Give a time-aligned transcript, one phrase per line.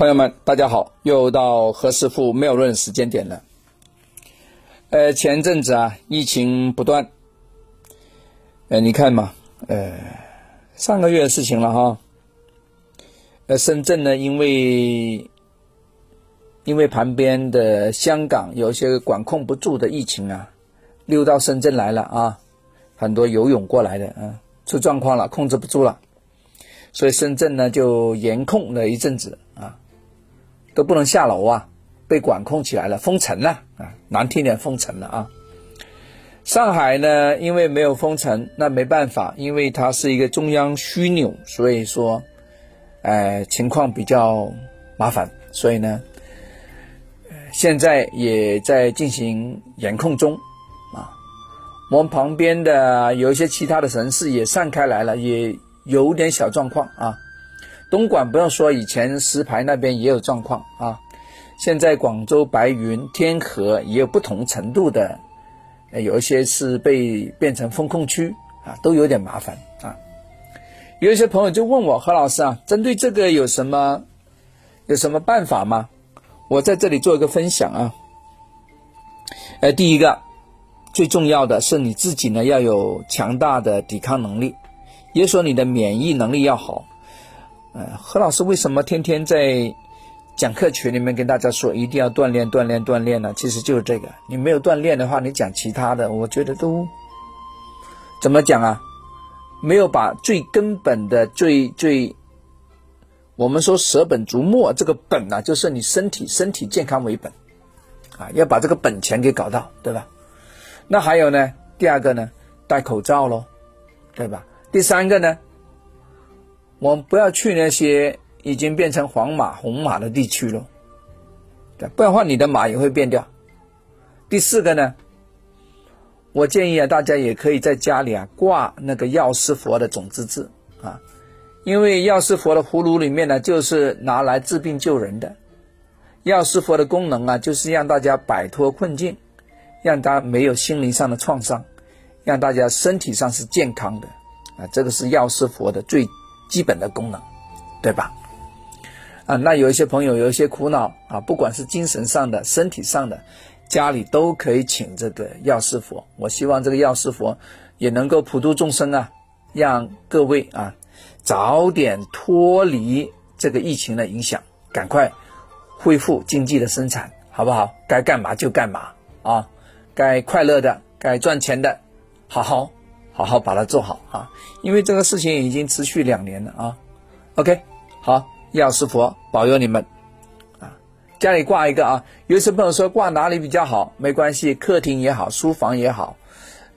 [0.00, 3.42] 朋友们，大家好，又到何师傅妙论时间点了。
[4.88, 7.10] 呃，前阵子啊，疫情不断，
[8.68, 9.34] 呃，你看嘛，
[9.66, 9.92] 呃，
[10.74, 11.98] 上个月的事情了哈。
[13.46, 15.28] 呃，深圳呢，因为
[16.64, 20.48] 因为旁边的香港有些管控不住的疫情啊，
[21.04, 22.38] 溜到深圳来了啊，
[22.96, 26.00] 很多游泳过来的啊，出状况了，控制不住了。
[26.92, 29.38] 所以深圳呢就严控了一阵子，
[30.74, 31.68] 都不能下楼啊，
[32.08, 35.28] 被管控起来了，封城了啊，难听点封城了啊。
[36.44, 42.22] 上海呢因为没有封城，那没办法，因为它是一个中央枢纽，所以说，
[43.02, 44.52] 呃，情况比较
[44.96, 46.00] 麻烦，所以呢，
[47.52, 50.34] 现在也在进行严控中
[50.94, 51.10] 啊。
[51.90, 55.56] 我们旁边的有一些其他的城市也散开来了，也。
[55.84, 57.18] 有点小状况啊，
[57.90, 61.00] 东莞不用说，以前石牌那边也有状况啊。
[61.58, 65.18] 现在广州、白云、天河也有不同程度的，
[65.92, 69.96] 有一些是被变成风控区啊，都有点麻烦啊。
[71.00, 74.04] 有一些朋友就问我何老师啊，针对这个有什么
[74.86, 75.88] 有什么办法吗？
[76.48, 77.94] 我在这里做一个分享啊。
[79.60, 80.20] 呃，第一个
[80.94, 84.54] 最重要的是你自己呢要有强大的抵抗能力。
[85.12, 86.84] 也说你的免疫能力要好，
[87.72, 89.74] 呃，何老师为什么天天在
[90.36, 93.32] 讲课群里面跟大家说一定要锻炼锻炼锻炼呢？
[93.36, 96.86] 其实就是这个，你没有锻炼的话，你讲其他的，我觉得都
[98.20, 98.80] 怎么讲啊？
[99.62, 102.16] 没有把最根本的、最最
[103.36, 107.32] 我们说舍本逐末这个本呢，就是你身体身体健康为本
[108.18, 110.06] 啊，要把这个本钱给搞到，对吧？
[110.88, 112.30] 那还有呢，第二个呢，
[112.66, 113.44] 戴口罩喽，
[114.14, 114.44] 对吧？
[114.72, 115.38] 第三个呢，
[116.80, 120.66] 我们不要去那些已经变成黄马、红马的地区了，
[121.94, 123.28] 不然的话你的马也会变掉。
[124.28, 124.94] 第四个呢，
[126.32, 130.50] 我建议啊，大家也可以在家里啊挂那个药师佛的种子字
[130.82, 131.00] 啊，
[131.64, 135.36] 因为药师佛的葫芦里面呢，就是拿来治病救人的。
[136.22, 139.16] 药师佛的功能啊，就是让大家摆脱困境，
[139.82, 141.64] 让大家没有心灵上的创伤，
[142.24, 144.08] 让大家身体上是健康的。
[144.56, 146.06] 啊，这个是药师佛的最
[146.50, 147.18] 基本的功能，
[147.80, 148.12] 对吧？
[149.24, 153.22] 啊，那有一些朋友有一些苦恼啊，不管是精神上的、身体上的，
[153.68, 156.04] 家里都可以请这个药师佛。
[156.16, 157.38] 我希望这个药师佛
[157.78, 159.10] 也能够普度众生啊，
[159.52, 160.74] 让各位啊
[161.22, 165.12] 早点脱离这个疫情的影响，赶快
[165.78, 167.72] 恢复经济的生产，好不好？
[167.88, 168.88] 该干嘛就干嘛
[169.22, 169.48] 啊，
[169.94, 171.78] 该快乐的、该赚钱的，
[172.26, 172.72] 好好。
[173.12, 174.30] 好好把它做好啊！
[174.62, 176.76] 因为这个事情已经持续两年了啊。
[177.34, 177.62] OK，
[178.02, 179.84] 好，药师佛保佑你们
[180.58, 180.76] 啊！
[181.18, 182.04] 家里挂一个啊。
[182.26, 183.92] 有些朋友说挂哪里比较好？
[183.96, 186.16] 没关系，客厅也好，书房也好，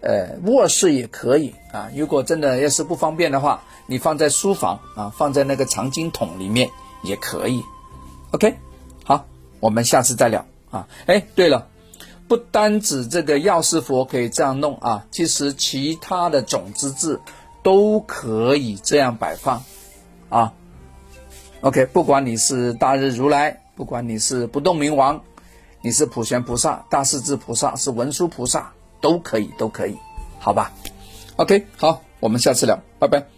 [0.02, 1.90] 呃，卧室也可以啊。
[1.96, 6.70] 如果真的要是不方便的话，你放在书房啊，放在那个藏经筒里面
[7.04, 7.64] 也可以。
[8.32, 8.56] OK，
[9.06, 9.26] 好，
[9.60, 10.88] 我们下次再聊啊。
[11.06, 11.68] 哎，对了。
[12.28, 17.20] 不单指这个药师佛可以这样弄啊，其实其他的种子字
[17.62, 19.64] 都可以这样摆放
[20.30, 20.54] 啊。
[21.62, 25.22] OK，不管你是大日如来，不管你是不动明王，
[25.82, 29.98] 你是普贤菩萨、大势至菩萨、是文殊菩萨，都可以，都可以，
[30.40, 30.72] 好吧
[31.36, 33.33] ？OK，好，我们下次聊，拜拜。